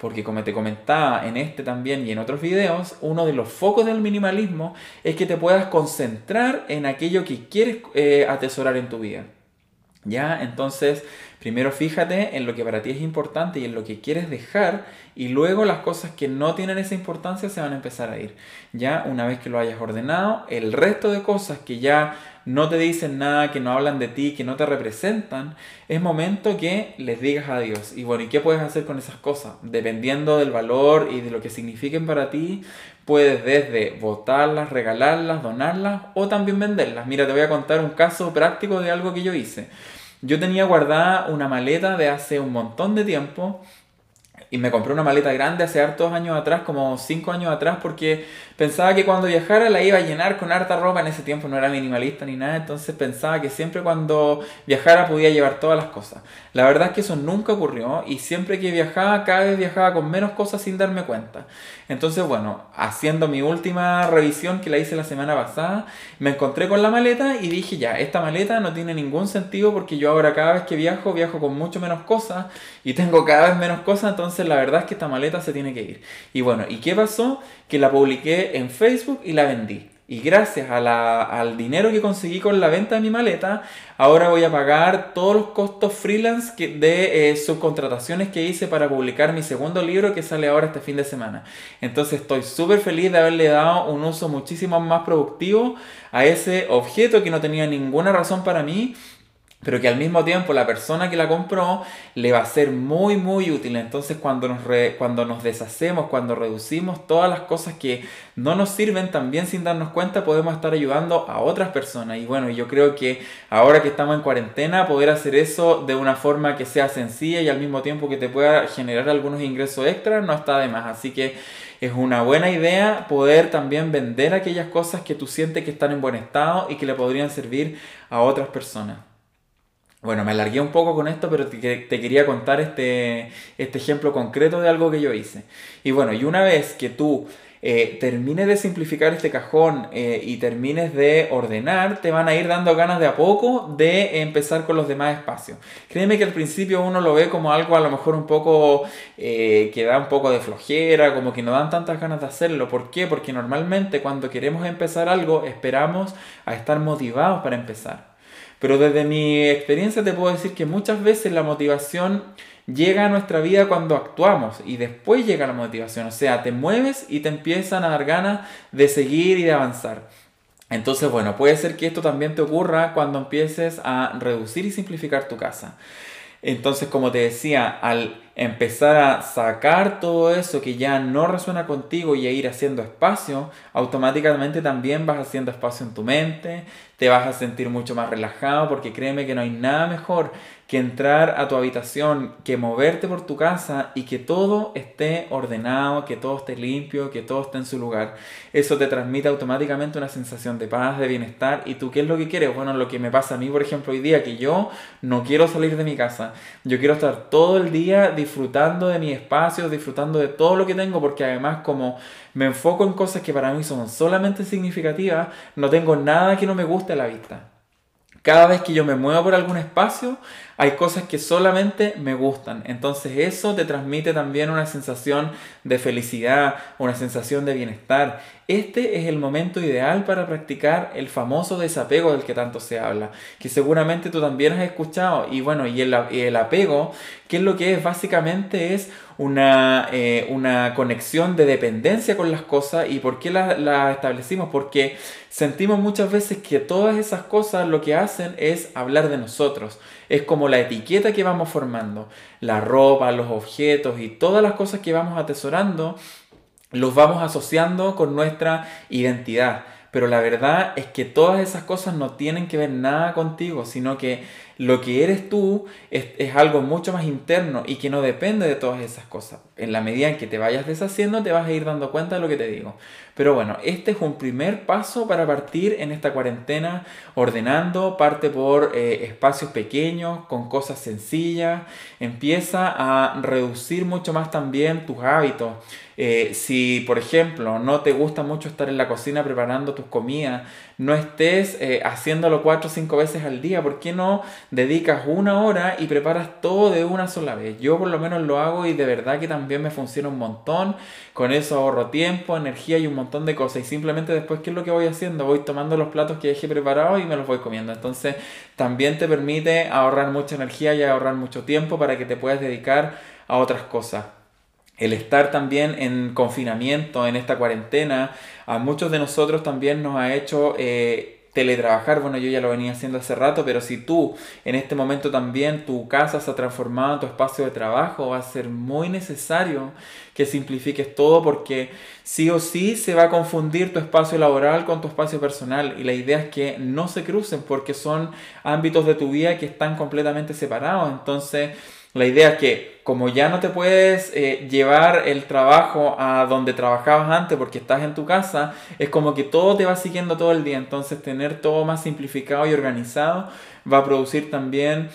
Porque 0.00 0.24
como 0.24 0.42
te 0.42 0.54
comentaba 0.54 1.26
en 1.26 1.36
este 1.36 1.62
también 1.62 2.06
y 2.06 2.12
en 2.12 2.18
otros 2.18 2.40
videos, 2.40 2.96
uno 3.02 3.26
de 3.26 3.34
los 3.34 3.48
focos 3.48 3.84
del 3.84 4.00
minimalismo 4.00 4.74
es 5.04 5.14
que 5.14 5.26
te 5.26 5.36
puedas 5.36 5.66
concentrar 5.66 6.64
en 6.68 6.86
aquello 6.86 7.24
que 7.24 7.48
quieres 7.48 7.78
eh, 7.94 8.26
atesorar 8.28 8.76
en 8.76 8.88
tu 8.88 8.98
vida. 8.98 9.26
¿Ya? 10.04 10.42
Entonces, 10.42 11.04
primero 11.40 11.72
fíjate 11.72 12.36
en 12.36 12.46
lo 12.46 12.54
que 12.54 12.64
para 12.64 12.82
ti 12.82 12.90
es 12.90 13.00
importante 13.00 13.58
y 13.58 13.64
en 13.64 13.74
lo 13.74 13.82
que 13.82 14.00
quieres 14.00 14.30
dejar 14.30 14.84
y 15.16 15.28
luego 15.28 15.64
las 15.64 15.78
cosas 15.78 16.12
que 16.12 16.28
no 16.28 16.54
tienen 16.54 16.78
esa 16.78 16.94
importancia 16.94 17.48
se 17.48 17.60
van 17.60 17.72
a 17.72 17.76
empezar 17.76 18.10
a 18.10 18.18
ir. 18.18 18.36
Ya 18.72 19.04
una 19.06 19.26
vez 19.26 19.40
que 19.40 19.50
lo 19.50 19.58
hayas 19.58 19.80
ordenado, 19.80 20.46
el 20.48 20.72
resto 20.72 21.10
de 21.10 21.22
cosas 21.22 21.58
que 21.58 21.80
ya 21.80 22.16
no 22.44 22.68
te 22.68 22.78
dicen 22.78 23.18
nada, 23.18 23.52
que 23.52 23.60
no 23.60 23.72
hablan 23.72 23.98
de 23.98 24.08
ti, 24.08 24.34
que 24.34 24.44
no 24.44 24.56
te 24.56 24.66
representan, 24.66 25.56
es 25.88 26.00
momento 26.00 26.56
que 26.56 26.94
les 26.98 27.20
digas 27.20 27.48
adiós. 27.48 27.92
Y 27.96 28.04
bueno, 28.04 28.24
¿y 28.24 28.28
qué 28.28 28.40
puedes 28.40 28.62
hacer 28.62 28.84
con 28.84 28.98
esas 28.98 29.16
cosas? 29.16 29.54
Dependiendo 29.62 30.38
del 30.38 30.50
valor 30.50 31.08
y 31.10 31.20
de 31.20 31.30
lo 31.30 31.40
que 31.40 31.50
signifiquen 31.50 32.06
para 32.06 32.30
ti, 32.30 32.62
puedes 33.04 33.44
desde 33.44 33.98
botarlas, 34.00 34.70
regalarlas, 34.70 35.42
donarlas 35.42 36.02
o 36.14 36.28
también 36.28 36.58
venderlas. 36.58 37.06
Mira, 37.06 37.26
te 37.26 37.32
voy 37.32 37.42
a 37.42 37.48
contar 37.48 37.80
un 37.80 37.90
caso 37.90 38.32
práctico 38.32 38.80
de 38.80 38.90
algo 38.90 39.12
que 39.12 39.22
yo 39.22 39.34
hice. 39.34 39.68
Yo 40.22 40.38
tenía 40.38 40.64
guardada 40.64 41.28
una 41.28 41.48
maleta 41.48 41.96
de 41.96 42.08
hace 42.10 42.40
un 42.40 42.52
montón 42.52 42.94
de 42.94 43.04
tiempo 43.04 43.62
y 44.50 44.58
me 44.58 44.70
compré 44.72 44.92
una 44.92 45.04
maleta 45.04 45.32
grande 45.32 45.62
hace 45.62 45.80
hartos 45.80 46.12
años 46.12 46.36
atrás, 46.36 46.62
como 46.66 46.98
5 46.98 47.30
años 47.30 47.52
atrás, 47.52 47.78
porque 47.80 48.26
pensaba 48.56 48.94
que 48.94 49.04
cuando 49.04 49.28
viajara 49.28 49.70
la 49.70 49.80
iba 49.80 49.98
a 49.98 50.00
llenar 50.00 50.38
con 50.38 50.50
harta 50.50 50.76
ropa. 50.78 51.00
En 51.00 51.06
ese 51.06 51.22
tiempo 51.22 51.46
no 51.46 51.56
era 51.56 51.68
minimalista 51.68 52.26
ni 52.26 52.36
nada, 52.36 52.56
entonces 52.56 52.94
pensaba 52.96 53.40
que 53.40 53.48
siempre 53.48 53.80
cuando 53.82 54.40
viajara 54.66 55.06
podía 55.06 55.30
llevar 55.30 55.60
todas 55.60 55.76
las 55.76 55.86
cosas. 55.86 56.22
La 56.52 56.64
verdad 56.64 56.88
es 56.88 56.94
que 56.94 57.00
eso 57.02 57.14
nunca 57.14 57.52
ocurrió 57.52 58.02
y 58.06 58.18
siempre 58.18 58.58
que 58.58 58.72
viajaba, 58.72 59.22
cada 59.22 59.44
vez 59.44 59.56
viajaba 59.56 59.94
con 59.94 60.10
menos 60.10 60.32
cosas 60.32 60.60
sin 60.60 60.76
darme 60.76 61.04
cuenta. 61.04 61.46
Entonces, 61.88 62.24
bueno, 62.24 62.62
haciendo 62.74 63.28
mi 63.28 63.42
última 63.42 64.08
revisión 64.08 64.60
que 64.60 64.70
la 64.70 64.78
hice 64.78 64.96
la 64.96 65.04
semana 65.04 65.34
pasada, 65.36 65.86
me 66.18 66.30
encontré 66.30 66.68
con 66.68 66.82
la 66.82 66.90
maleta 66.90 67.36
y 67.40 67.48
dije, 67.48 67.78
ya, 67.78 67.98
esta 67.98 68.20
maleta 68.20 68.58
no 68.58 68.72
tiene 68.72 68.94
ningún 68.94 69.28
sentido 69.28 69.72
porque 69.72 69.96
yo 69.96 70.10
ahora 70.10 70.34
cada 70.34 70.54
vez 70.54 70.62
que 70.62 70.76
viajo, 70.76 71.12
viajo 71.12 71.38
con 71.38 71.56
mucho 71.56 71.78
menos 71.78 72.02
cosas 72.02 72.46
y 72.82 72.94
tengo 72.94 73.24
cada 73.24 73.48
vez 73.48 73.56
menos 73.56 73.80
cosas, 73.80 74.10
entonces 74.10 74.39
la 74.44 74.56
verdad 74.56 74.80
es 74.80 74.86
que 74.86 74.94
esta 74.94 75.08
maleta 75.08 75.40
se 75.40 75.52
tiene 75.52 75.74
que 75.74 75.82
ir. 75.82 76.02
Y 76.32 76.40
bueno, 76.40 76.64
¿y 76.68 76.76
qué 76.76 76.94
pasó? 76.94 77.40
Que 77.68 77.78
la 77.78 77.90
publiqué 77.90 78.56
en 78.56 78.70
Facebook 78.70 79.20
y 79.24 79.32
la 79.32 79.44
vendí. 79.44 79.90
Y 80.10 80.22
gracias 80.22 80.68
al 80.68 81.56
dinero 81.56 81.92
que 81.92 82.00
conseguí 82.00 82.40
con 82.40 82.58
la 82.58 82.66
venta 82.66 82.96
de 82.96 83.00
mi 83.00 83.10
maleta, 83.10 83.62
ahora 83.96 84.28
voy 84.28 84.42
a 84.42 84.50
pagar 84.50 85.14
todos 85.14 85.36
los 85.36 85.46
costos 85.50 85.92
freelance 85.92 86.52
de 86.56 87.30
eh, 87.30 87.36
subcontrataciones 87.36 88.28
que 88.30 88.42
hice 88.42 88.66
para 88.66 88.88
publicar 88.88 89.32
mi 89.32 89.44
segundo 89.44 89.80
libro 89.82 90.12
que 90.12 90.24
sale 90.24 90.48
ahora 90.48 90.66
este 90.66 90.80
fin 90.80 90.96
de 90.96 91.04
semana. 91.04 91.44
Entonces 91.80 92.22
estoy 92.22 92.42
súper 92.42 92.80
feliz 92.80 93.12
de 93.12 93.18
haberle 93.18 93.46
dado 93.46 93.88
un 93.88 94.02
uso 94.02 94.28
muchísimo 94.28 94.80
más 94.80 95.04
productivo 95.04 95.76
a 96.10 96.24
ese 96.24 96.66
objeto 96.70 97.22
que 97.22 97.30
no 97.30 97.40
tenía 97.40 97.68
ninguna 97.68 98.10
razón 98.10 98.42
para 98.42 98.64
mí 98.64 98.96
pero 99.62 99.78
que 99.80 99.88
al 99.88 99.96
mismo 99.96 100.24
tiempo 100.24 100.54
la 100.54 100.66
persona 100.66 101.10
que 101.10 101.16
la 101.16 101.28
compró 101.28 101.82
le 102.14 102.32
va 102.32 102.38
a 102.38 102.46
ser 102.46 102.70
muy 102.70 103.16
muy 103.16 103.50
útil. 103.50 103.76
Entonces 103.76 104.16
cuando 104.16 104.48
nos, 104.48 104.60
cuando 104.96 105.26
nos 105.26 105.42
deshacemos, 105.42 106.08
cuando 106.08 106.34
reducimos 106.34 107.06
todas 107.06 107.28
las 107.28 107.40
cosas 107.40 107.74
que 107.74 108.04
no 108.36 108.54
nos 108.54 108.70
sirven, 108.70 109.10
también 109.10 109.46
sin 109.46 109.62
darnos 109.62 109.90
cuenta 109.90 110.24
podemos 110.24 110.54
estar 110.54 110.72
ayudando 110.72 111.26
a 111.28 111.40
otras 111.40 111.70
personas. 111.70 112.18
Y 112.18 112.26
bueno, 112.26 112.48
yo 112.48 112.68
creo 112.68 112.94
que 112.94 113.22
ahora 113.50 113.82
que 113.82 113.88
estamos 113.88 114.16
en 114.16 114.22
cuarentena, 114.22 114.86
poder 114.86 115.10
hacer 115.10 115.34
eso 115.34 115.84
de 115.86 115.94
una 115.94 116.16
forma 116.16 116.56
que 116.56 116.64
sea 116.64 116.88
sencilla 116.88 117.42
y 117.42 117.48
al 117.50 117.58
mismo 117.58 117.82
tiempo 117.82 118.08
que 118.08 118.16
te 118.16 118.30
pueda 118.30 118.66
generar 118.66 119.10
algunos 119.10 119.42
ingresos 119.42 119.86
extras, 119.86 120.24
no 120.24 120.32
está 120.32 120.58
de 120.58 120.68
más. 120.68 120.86
Así 120.86 121.10
que 121.10 121.36
es 121.82 121.92
una 121.94 122.22
buena 122.22 122.50
idea 122.50 123.06
poder 123.08 123.50
también 123.50 123.92
vender 123.92 124.32
aquellas 124.32 124.68
cosas 124.68 125.02
que 125.02 125.14
tú 125.14 125.26
sientes 125.26 125.64
que 125.64 125.70
están 125.70 125.92
en 125.92 126.00
buen 126.00 126.14
estado 126.14 126.66
y 126.70 126.76
que 126.76 126.86
le 126.86 126.94
podrían 126.94 127.28
servir 127.30 127.78
a 128.08 128.20
otras 128.20 128.48
personas. 128.48 129.09
Bueno, 130.02 130.24
me 130.24 130.30
alargué 130.30 130.60
un 130.62 130.68
poco 130.68 130.94
con 130.94 131.08
esto, 131.08 131.28
pero 131.28 131.46
te, 131.46 131.58
quería 131.58 132.24
contar 132.24 132.58
este, 132.60 133.30
este 133.58 133.78
ejemplo 133.78 134.12
concreto 134.12 134.60
de 134.60 134.68
algo 134.68 134.90
que 134.90 135.00
yo 135.00 135.12
hice. 135.12 135.44
Y 135.84 135.90
bueno, 135.90 136.14
y 136.14 136.24
una 136.24 136.42
vez 136.42 136.72
que 136.72 136.88
tú 136.88 137.28
eh, 137.60 137.98
termines 138.00 138.46
de 138.46 138.56
simplificar 138.56 139.12
este 139.12 139.30
cajón 139.30 139.88
eh, 139.92 140.22
y 140.24 140.38
termines 140.38 140.94
de 140.94 141.28
ordenar, 141.30 142.00
te 142.00 142.10
van 142.10 142.28
a 142.28 142.34
ir 142.34 142.48
dando 142.48 142.74
ganas 142.74 142.98
de 142.98 143.06
a 143.08 143.16
poco 143.16 143.74
de 143.76 144.22
empezar 144.22 144.64
con 144.64 144.76
los 144.76 144.88
demás 144.88 145.18
espacios. 145.18 145.58
Créeme 145.90 146.16
que 146.16 146.24
al 146.24 146.32
principio 146.32 146.80
uno 146.82 147.02
lo 147.02 147.12
ve 147.12 147.28
como 147.28 147.52
algo 147.52 147.76
a 147.76 147.80
lo 147.80 147.90
mejor 147.90 148.14
un 148.14 148.26
poco 148.26 148.84
eh, 149.18 149.70
que 149.74 149.84
da 149.84 149.98
un 149.98 150.08
poco 150.08 150.30
de 150.30 150.40
flojera, 150.40 151.14
como 151.14 151.34
que 151.34 151.42
no 151.42 151.50
dan 151.52 151.68
tantas 151.68 152.00
ganas 152.00 152.20
de 152.20 152.26
hacerlo. 152.26 152.68
¿Por 152.68 152.90
qué? 152.90 153.06
Porque 153.06 153.34
normalmente 153.34 154.00
cuando 154.00 154.30
queremos 154.30 154.66
empezar 154.66 155.10
algo 155.10 155.44
esperamos 155.44 156.14
a 156.46 156.54
estar 156.54 156.78
motivados 156.78 157.42
para 157.42 157.56
empezar. 157.56 158.09
Pero 158.60 158.78
desde 158.78 159.04
mi 159.04 159.48
experiencia 159.48 160.04
te 160.04 160.12
puedo 160.12 160.32
decir 160.32 160.52
que 160.52 160.66
muchas 160.66 161.02
veces 161.02 161.32
la 161.32 161.42
motivación 161.42 162.22
llega 162.66 163.06
a 163.06 163.08
nuestra 163.08 163.40
vida 163.40 163.66
cuando 163.66 163.96
actuamos 163.96 164.60
y 164.64 164.76
después 164.76 165.26
llega 165.26 165.46
la 165.46 165.54
motivación. 165.54 166.06
O 166.06 166.12
sea, 166.12 166.42
te 166.42 166.52
mueves 166.52 167.06
y 167.08 167.20
te 167.20 167.30
empiezan 167.30 167.84
a 167.84 167.88
dar 167.88 168.04
ganas 168.04 168.46
de 168.70 168.86
seguir 168.88 169.38
y 169.38 169.44
de 169.44 169.52
avanzar. 169.52 170.08
Entonces, 170.68 171.10
bueno, 171.10 171.36
puede 171.36 171.56
ser 171.56 171.76
que 171.76 171.86
esto 171.86 172.00
también 172.00 172.34
te 172.34 172.42
ocurra 172.42 172.92
cuando 172.92 173.18
empieces 173.18 173.80
a 173.82 174.16
reducir 174.20 174.64
y 174.66 174.70
simplificar 174.70 175.26
tu 175.26 175.36
casa. 175.36 175.76
Entonces, 176.42 176.88
como 176.88 177.10
te 177.10 177.18
decía, 177.18 177.68
al 177.68 178.20
empezar 178.34 178.96
a 178.96 179.22
sacar 179.22 180.00
todo 180.00 180.34
eso 180.34 180.62
que 180.62 180.76
ya 180.76 180.98
no 180.98 181.26
resuena 181.26 181.66
contigo 181.66 182.14
y 182.14 182.26
a 182.26 182.30
ir 182.30 182.48
haciendo 182.48 182.80
espacio, 182.80 183.50
automáticamente 183.74 184.62
también 184.62 185.04
vas 185.04 185.18
haciendo 185.18 185.50
espacio 185.50 185.84
en 185.84 185.92
tu 185.92 186.02
mente, 186.02 186.64
te 186.96 187.10
vas 187.10 187.26
a 187.26 187.32
sentir 187.34 187.68
mucho 187.68 187.94
más 187.94 188.08
relajado 188.08 188.68
porque 188.68 188.92
créeme 188.94 189.26
que 189.26 189.34
no 189.34 189.42
hay 189.42 189.50
nada 189.50 189.86
mejor 189.86 190.32
que 190.70 190.78
entrar 190.78 191.34
a 191.36 191.48
tu 191.48 191.56
habitación, 191.56 192.36
que 192.44 192.56
moverte 192.56 193.08
por 193.08 193.26
tu 193.26 193.34
casa 193.34 193.90
y 193.96 194.04
que 194.04 194.20
todo 194.20 194.70
esté 194.76 195.26
ordenado, 195.30 196.04
que 196.04 196.16
todo 196.16 196.36
esté 196.36 196.54
limpio, 196.54 197.10
que 197.10 197.22
todo 197.22 197.42
esté 197.42 197.58
en 197.58 197.66
su 197.66 197.76
lugar. 197.76 198.14
Eso 198.52 198.78
te 198.78 198.86
transmite 198.86 199.26
automáticamente 199.26 199.98
una 199.98 200.08
sensación 200.08 200.60
de 200.60 200.68
paz, 200.68 201.00
de 201.00 201.08
bienestar. 201.08 201.62
¿Y 201.66 201.74
tú 201.74 201.90
qué 201.90 202.02
es 202.02 202.06
lo 202.06 202.16
que 202.16 202.28
quieres? 202.28 202.54
Bueno, 202.54 202.72
lo 202.72 202.86
que 202.86 203.00
me 203.00 203.10
pasa 203.10 203.34
a 203.34 203.38
mí, 203.38 203.48
por 203.48 203.62
ejemplo, 203.62 203.92
hoy 203.92 203.98
día, 203.98 204.22
que 204.22 204.36
yo 204.36 204.70
no 205.02 205.24
quiero 205.24 205.48
salir 205.48 205.76
de 205.76 205.82
mi 205.82 205.96
casa. 205.96 206.34
Yo 206.62 206.78
quiero 206.78 206.94
estar 206.94 207.30
todo 207.30 207.56
el 207.56 207.72
día 207.72 208.12
disfrutando 208.12 208.86
de 208.86 209.00
mi 209.00 209.10
espacio, 209.10 209.68
disfrutando 209.68 210.20
de 210.20 210.28
todo 210.28 210.54
lo 210.54 210.66
que 210.66 210.76
tengo, 210.76 211.00
porque 211.00 211.24
además 211.24 211.64
como 211.64 211.98
me 212.32 212.46
enfoco 212.46 212.84
en 212.84 212.92
cosas 212.92 213.22
que 213.22 213.34
para 213.34 213.52
mí 213.52 213.64
son 213.64 213.88
solamente 213.88 214.44
significativas, 214.44 215.30
no 215.56 215.68
tengo 215.68 215.96
nada 215.96 216.36
que 216.36 216.46
no 216.46 216.54
me 216.54 216.62
guste 216.62 216.92
a 216.92 216.96
la 216.96 217.08
vista. 217.08 217.49
Cada 218.22 218.46
vez 218.46 218.60
que 218.60 218.74
yo 218.74 218.84
me 218.84 218.96
muevo 218.96 219.22
por 219.24 219.34
algún 219.34 219.56
espacio, 219.56 220.18
hay 220.58 220.72
cosas 220.72 221.04
que 221.04 221.18
solamente 221.18 221.94
me 221.96 222.12
gustan. 222.12 222.62
Entonces 222.66 223.16
eso 223.16 223.54
te 223.54 223.64
transmite 223.64 224.12
también 224.12 224.50
una 224.50 224.66
sensación 224.66 225.30
de 225.64 225.78
felicidad, 225.78 226.56
una 226.76 226.94
sensación 226.94 227.46
de 227.46 227.54
bienestar. 227.54 228.20
Este 228.46 228.98
es 228.98 229.06
el 229.06 229.18
momento 229.18 229.58
ideal 229.58 230.04
para 230.04 230.26
practicar 230.26 230.92
el 230.94 231.08
famoso 231.08 231.58
desapego 231.58 232.12
del 232.12 232.24
que 232.24 232.34
tanto 232.34 232.60
se 232.60 232.78
habla, 232.78 233.10
que 233.38 233.48
seguramente 233.48 234.10
tú 234.10 234.20
también 234.20 234.52
has 234.52 234.64
escuchado. 234.64 235.28
Y 235.30 235.40
bueno, 235.40 235.66
y 235.66 235.80
el, 235.80 235.94
el 235.94 236.36
apego, 236.36 236.92
¿qué 237.26 237.38
es 237.38 237.42
lo 237.42 237.56
que 237.56 237.72
es? 237.72 237.82
Básicamente 237.82 238.74
es 238.74 238.90
una, 239.20 239.90
eh, 239.92 240.26
una 240.30 240.72
conexión 240.74 241.36
de 241.36 241.44
dependencia 241.44 242.16
con 242.16 242.32
las 242.32 242.40
cosas. 242.40 242.88
¿Y 242.88 243.00
por 243.00 243.18
qué 243.18 243.30
la, 243.30 243.58
la 243.58 243.92
establecimos? 243.92 244.48
Porque 244.50 244.96
sentimos 245.28 245.78
muchas 245.78 246.10
veces 246.10 246.38
que 246.38 246.58
todas 246.58 246.96
esas 246.96 247.24
cosas 247.24 247.68
lo 247.68 247.82
que 247.82 247.94
hacen 247.94 248.34
es 248.38 248.70
hablar 248.74 249.10
de 249.10 249.18
nosotros 249.18 249.78
es 250.08 250.22
como 250.22 250.48
la 250.48 250.58
etiqueta 250.58 251.12
que 251.12 251.22
vamos 251.22 251.50
formando. 251.50 252.08
La 252.40 252.62
ropa, 252.62 253.12
los 253.12 253.30
objetos 253.30 254.00
y 254.00 254.08
todas 254.08 254.42
las 254.42 254.54
cosas 254.54 254.80
que 254.80 254.94
vamos 254.94 255.18
atesorando, 255.18 255.98
los 256.70 256.94
vamos 256.94 257.22
asociando 257.22 257.96
con 257.96 258.16
nuestra 258.16 258.68
identidad. 258.88 259.66
Pero 259.90 260.06
la 260.06 260.20
verdad 260.20 260.72
es 260.76 260.86
que 260.86 261.04
todas 261.04 261.40
esas 261.40 261.64
cosas 261.64 261.94
no 261.94 262.12
tienen 262.12 262.48
que 262.48 262.56
ver 262.56 262.70
nada 262.70 263.12
contigo, 263.12 263.66
sino 263.66 263.98
que 263.98 264.24
lo 264.60 264.82
que 264.82 265.02
eres 265.02 265.30
tú 265.30 265.64
es, 265.90 266.04
algo 266.36 266.60
mucho 266.60 266.92
más 266.92 267.04
interno 267.04 267.62
y 267.64 267.76
que 267.76 267.88
no 267.88 268.02
depende 268.02 268.46
de 268.46 268.56
todas 268.56 268.82
esas 268.82 269.06
cosas. 269.06 269.40
En 269.56 269.72
la 269.72 269.80
medida 269.80 270.10
en 270.10 270.18
que 270.18 270.26
te 270.26 270.36
vayas 270.36 270.66
deshaciendo, 270.66 271.22
te 271.22 271.32
vas 271.32 271.46
a 271.46 271.52
ir 271.52 271.64
dando 271.64 271.90
cuenta 271.90 272.16
de 272.16 272.20
lo 272.20 272.28
que 272.28 272.36
te 272.36 272.46
digo. 272.46 272.74
Pero 273.14 273.32
bueno, 273.32 273.56
este 273.64 273.92
es 273.92 273.96
un 274.02 274.18
primer 274.18 274.66
paso 274.66 275.08
para 275.08 275.26
partir 275.26 275.76
en 275.78 275.92
esta 275.92 276.12
cuarentena 276.12 276.84
ordenando, 277.14 277.96
parte 277.96 278.28
por 278.28 278.72
eh, 278.74 279.04
espacios 279.04 279.50
pequeños, 279.50 280.26
con 280.26 280.50
cosas 280.50 280.78
sencillas, 280.78 281.62
empieza 281.98 282.68
a 282.68 283.18
reducir 283.22 283.86
mucho 283.86 284.12
más 284.12 284.30
también 284.30 284.84
tus 284.84 284.98
hábitos. 284.98 285.52
Eh, 286.02 286.32
si, 286.32 286.80
por 286.86 286.96
ejemplo, 286.96 287.58
no 287.58 287.82
te 287.82 287.92
gusta 287.92 288.22
mucho 288.22 288.48
estar 288.48 288.70
en 288.70 288.78
la 288.78 288.88
cocina 288.88 289.22
preparando 289.22 289.74
tus 289.74 289.84
comidas, 289.84 290.44
no 290.78 290.94
estés 290.94 291.58
eh, 291.60 291.82
haciéndolo 291.84 292.42
cuatro 292.42 292.70
o 292.70 292.72
cinco 292.72 292.96
veces 292.96 293.22
al 293.24 293.42
día. 293.42 293.62
¿Por 293.62 293.80
qué 293.80 293.92
no 293.92 294.22
dedicas 294.50 295.02
una 295.06 295.42
hora 295.42 295.76
y 295.78 295.88
preparas 295.88 296.40
todo 296.40 296.70
de 296.70 296.86
una 296.86 297.06
sola 297.06 297.34
vez? 297.34 297.60
Yo 297.60 297.78
por 297.78 297.88
lo 297.88 297.98
menos 297.98 298.22
lo 298.22 298.40
hago 298.40 298.64
y 298.64 298.72
de 298.72 298.86
verdad 298.86 299.20
que 299.20 299.28
también 299.28 299.60
me 299.60 299.70
funciona 299.70 300.08
un 300.08 300.16
montón. 300.16 300.74
Con 301.12 301.32
eso 301.32 301.58
ahorro 301.58 301.90
tiempo, 301.90 302.34
energía 302.34 302.78
y 302.78 302.86
un 302.86 302.94
montón 302.94 303.26
de 303.26 303.34
cosas. 303.34 303.64
Y 303.64 303.66
simplemente 303.66 304.14
después, 304.14 304.40
¿qué 304.40 304.48
es 304.48 304.56
lo 304.56 304.64
que 304.64 304.70
voy 304.70 304.86
haciendo? 304.86 305.26
Voy 305.26 305.40
tomando 305.40 305.76
los 305.76 305.88
platos 305.88 306.16
que 306.16 306.28
dejé 306.28 306.48
preparados 306.48 306.98
y 306.98 307.04
me 307.04 307.16
los 307.16 307.26
voy 307.26 307.40
comiendo. 307.40 307.74
Entonces 307.74 308.16
también 308.56 308.96
te 308.96 309.06
permite 309.06 309.68
ahorrar 309.68 310.10
mucha 310.12 310.36
energía 310.36 310.72
y 310.72 310.82
ahorrar 310.82 311.14
mucho 311.14 311.42
tiempo 311.42 311.78
para 311.78 311.98
que 311.98 312.06
te 312.06 312.16
puedas 312.16 312.40
dedicar 312.40 312.94
a 313.28 313.36
otras 313.36 313.60
cosas 313.64 314.19
el 314.80 314.94
estar 314.94 315.30
también 315.30 315.76
en 315.78 316.14
confinamiento, 316.14 317.06
en 317.06 317.14
esta 317.14 317.38
cuarentena, 317.38 318.16
a 318.46 318.58
muchos 318.58 318.90
de 318.90 318.98
nosotros 318.98 319.42
también 319.42 319.82
nos 319.82 319.96
ha 319.96 320.14
hecho 320.14 320.56
eh, 320.58 321.20
teletrabajar. 321.34 322.00
Bueno, 322.00 322.16
yo 322.16 322.30
ya 322.30 322.40
lo 322.40 322.50
venía 322.50 322.72
haciendo 322.72 322.98
hace 322.98 323.14
rato, 323.14 323.44
pero 323.44 323.60
si 323.60 323.76
tú 323.76 324.16
en 324.44 324.54
este 324.54 324.74
momento 324.74 325.10
también 325.10 325.66
tu 325.66 325.86
casa 325.86 326.18
se 326.18 326.30
ha 326.30 326.34
transformado 326.34 326.94
en 326.94 327.00
tu 327.00 327.06
espacio 327.06 327.44
de 327.44 327.50
trabajo, 327.50 328.08
va 328.08 328.18
a 328.18 328.22
ser 328.22 328.48
muy 328.48 328.88
necesario 328.88 329.72
que 330.14 330.24
simplifiques 330.24 330.94
todo 330.94 331.22
porque 331.22 331.70
sí 332.02 332.30
o 332.30 332.40
sí 332.40 332.74
se 332.74 332.94
va 332.94 333.04
a 333.04 333.10
confundir 333.10 333.74
tu 333.74 333.78
espacio 333.78 334.18
laboral 334.18 334.64
con 334.64 334.80
tu 334.80 334.88
espacio 334.88 335.20
personal 335.20 335.76
y 335.78 335.84
la 335.84 335.92
idea 335.92 336.20
es 336.20 336.30
que 336.30 336.56
no 336.58 336.88
se 336.88 337.04
crucen 337.04 337.42
porque 337.42 337.74
son 337.74 338.10
ámbitos 338.42 338.86
de 338.86 338.94
tu 338.94 339.10
vida 339.10 339.38
que 339.38 339.46
están 339.46 339.76
completamente 339.76 340.32
separados. 340.34 340.90
Entonces, 340.90 341.50
la 341.94 342.06
idea 342.06 342.30
es 342.30 342.38
que 342.38 342.80
como 342.84 343.08
ya 343.08 343.28
no 343.28 343.40
te 343.40 343.48
puedes 343.48 344.12
eh, 344.14 344.46
llevar 344.50 345.04
el 345.06 345.24
trabajo 345.24 345.96
a 345.98 346.26
donde 346.26 346.52
trabajabas 346.52 347.10
antes 347.10 347.36
porque 347.36 347.58
estás 347.58 347.82
en 347.82 347.94
tu 347.94 348.04
casa, 348.04 348.54
es 348.78 348.88
como 348.88 349.14
que 349.14 349.24
todo 349.24 349.56
te 349.56 349.64
va 349.64 349.76
siguiendo 349.76 350.16
todo 350.16 350.32
el 350.32 350.44
día. 350.44 350.58
Entonces 350.58 351.02
tener 351.02 351.40
todo 351.40 351.64
más 351.64 351.82
simplificado 351.82 352.46
y 352.46 352.54
organizado 352.54 353.28
va 353.70 353.78
a 353.78 353.84
producir 353.84 354.30
también 354.30 354.88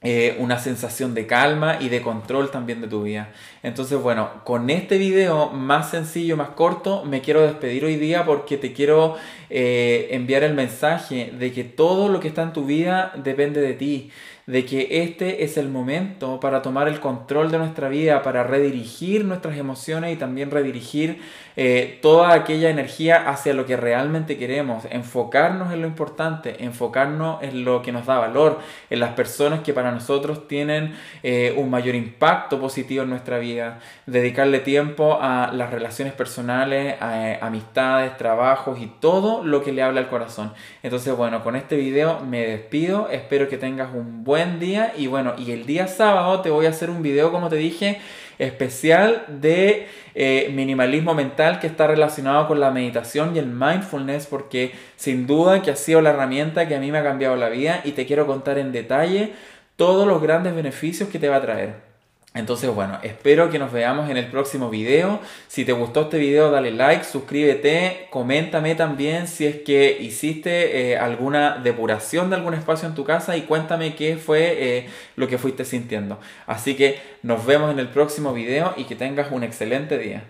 eh, 0.00 0.36
una 0.38 0.60
sensación 0.60 1.12
de 1.12 1.26
calma 1.26 1.78
y 1.80 1.88
de 1.88 2.02
control 2.02 2.50
también 2.50 2.80
de 2.80 2.88
tu 2.88 3.02
vida. 3.02 3.32
Entonces, 3.62 4.00
bueno, 4.00 4.30
con 4.44 4.70
este 4.70 4.96
video 4.96 5.50
más 5.50 5.90
sencillo, 5.90 6.36
más 6.36 6.50
corto, 6.50 7.04
me 7.04 7.20
quiero 7.20 7.42
despedir 7.42 7.84
hoy 7.84 7.96
día 7.96 8.24
porque 8.24 8.56
te 8.56 8.72
quiero 8.72 9.16
eh, 9.50 10.08
enviar 10.12 10.44
el 10.44 10.54
mensaje 10.54 11.32
de 11.36 11.52
que 11.52 11.64
todo 11.64 12.08
lo 12.08 12.20
que 12.20 12.28
está 12.28 12.42
en 12.42 12.52
tu 12.52 12.64
vida 12.64 13.12
depende 13.16 13.60
de 13.60 13.74
ti 13.74 14.12
de 14.48 14.64
que 14.64 15.02
este 15.02 15.44
es 15.44 15.58
el 15.58 15.68
momento 15.68 16.40
para 16.40 16.62
tomar 16.62 16.88
el 16.88 17.00
control 17.00 17.50
de 17.50 17.58
nuestra 17.58 17.90
vida, 17.90 18.22
para 18.22 18.44
redirigir 18.44 19.26
nuestras 19.26 19.58
emociones 19.58 20.14
y 20.14 20.16
también 20.16 20.50
redirigir 20.50 21.20
eh, 21.60 21.98
toda 22.00 22.32
aquella 22.32 22.70
energía 22.70 23.28
hacia 23.28 23.52
lo 23.52 23.66
que 23.66 23.76
realmente 23.76 24.38
queremos, 24.38 24.86
enfocarnos 24.90 25.70
en 25.74 25.82
lo 25.82 25.86
importante, 25.86 26.64
enfocarnos 26.64 27.42
en 27.42 27.64
lo 27.64 27.82
que 27.82 27.92
nos 27.92 28.06
da 28.06 28.20
valor, 28.20 28.60
en 28.88 29.00
las 29.00 29.10
personas 29.10 29.60
que 29.60 29.74
para 29.74 29.90
nosotros 29.90 30.48
tienen 30.48 30.94
eh, 31.22 31.52
un 31.58 31.68
mayor 31.68 31.94
impacto 31.94 32.58
positivo 32.58 33.02
en 33.02 33.10
nuestra 33.10 33.38
vida, 33.38 33.80
dedicarle 34.06 34.60
tiempo 34.60 35.18
a 35.20 35.50
las 35.52 35.70
relaciones 35.70 36.14
personales, 36.14 36.96
a, 37.02 37.32
eh, 37.32 37.38
amistades, 37.42 38.16
trabajos 38.16 38.80
y 38.80 38.86
todo 38.86 39.44
lo 39.44 39.62
que 39.62 39.72
le 39.72 39.82
habla 39.82 40.00
al 40.00 40.08
corazón. 40.08 40.54
Entonces, 40.82 41.14
bueno, 41.14 41.44
con 41.44 41.54
este 41.54 41.76
video 41.76 42.20
me 42.20 42.46
despido, 42.46 43.10
espero 43.10 43.46
que 43.48 43.58
tengas 43.58 43.92
un 43.92 44.24
buen 44.38 44.60
día 44.60 44.92
y 44.96 45.08
bueno, 45.08 45.34
y 45.36 45.50
el 45.50 45.66
día 45.66 45.88
sábado 45.88 46.42
te 46.42 46.50
voy 46.50 46.66
a 46.66 46.68
hacer 46.68 46.90
un 46.90 47.02
video, 47.02 47.32
como 47.32 47.48
te 47.48 47.56
dije, 47.56 47.98
especial 48.38 49.24
de 49.26 49.88
eh, 50.14 50.52
minimalismo 50.54 51.12
mental 51.12 51.58
que 51.58 51.66
está 51.66 51.88
relacionado 51.88 52.46
con 52.46 52.60
la 52.60 52.70
meditación 52.70 53.34
y 53.34 53.40
el 53.40 53.46
mindfulness 53.46 54.28
porque 54.28 54.74
sin 54.94 55.26
duda 55.26 55.60
que 55.60 55.72
ha 55.72 55.76
sido 55.76 56.00
la 56.02 56.10
herramienta 56.10 56.68
que 56.68 56.76
a 56.76 56.78
mí 56.78 56.92
me 56.92 56.98
ha 56.98 57.02
cambiado 57.02 57.34
la 57.34 57.48
vida 57.48 57.80
y 57.82 57.92
te 57.92 58.06
quiero 58.06 58.28
contar 58.28 58.58
en 58.58 58.70
detalle 58.70 59.32
todos 59.74 60.06
los 60.06 60.22
grandes 60.22 60.54
beneficios 60.54 61.08
que 61.08 61.18
te 61.18 61.28
va 61.28 61.38
a 61.38 61.42
traer. 61.42 61.87
Entonces, 62.38 62.72
bueno, 62.72 63.00
espero 63.02 63.50
que 63.50 63.58
nos 63.58 63.72
veamos 63.72 64.08
en 64.08 64.16
el 64.16 64.28
próximo 64.28 64.70
video. 64.70 65.18
Si 65.48 65.64
te 65.64 65.72
gustó 65.72 66.02
este 66.02 66.18
video, 66.18 66.52
dale 66.52 66.70
like, 66.70 67.04
suscríbete, 67.04 68.06
coméntame 68.10 68.76
también 68.76 69.26
si 69.26 69.44
es 69.44 69.56
que 69.56 69.98
hiciste 70.00 70.92
eh, 70.92 70.96
alguna 70.96 71.58
depuración 71.58 72.30
de 72.30 72.36
algún 72.36 72.54
espacio 72.54 72.88
en 72.88 72.94
tu 72.94 73.02
casa 73.02 73.36
y 73.36 73.42
cuéntame 73.42 73.96
qué 73.96 74.16
fue 74.16 74.56
eh, 74.56 74.86
lo 75.16 75.26
que 75.26 75.36
fuiste 75.36 75.64
sintiendo. 75.64 76.20
Así 76.46 76.76
que 76.76 77.00
nos 77.24 77.44
vemos 77.44 77.72
en 77.72 77.80
el 77.80 77.88
próximo 77.88 78.32
video 78.32 78.72
y 78.76 78.84
que 78.84 78.94
tengas 78.94 79.32
un 79.32 79.42
excelente 79.42 79.98
día. 79.98 80.22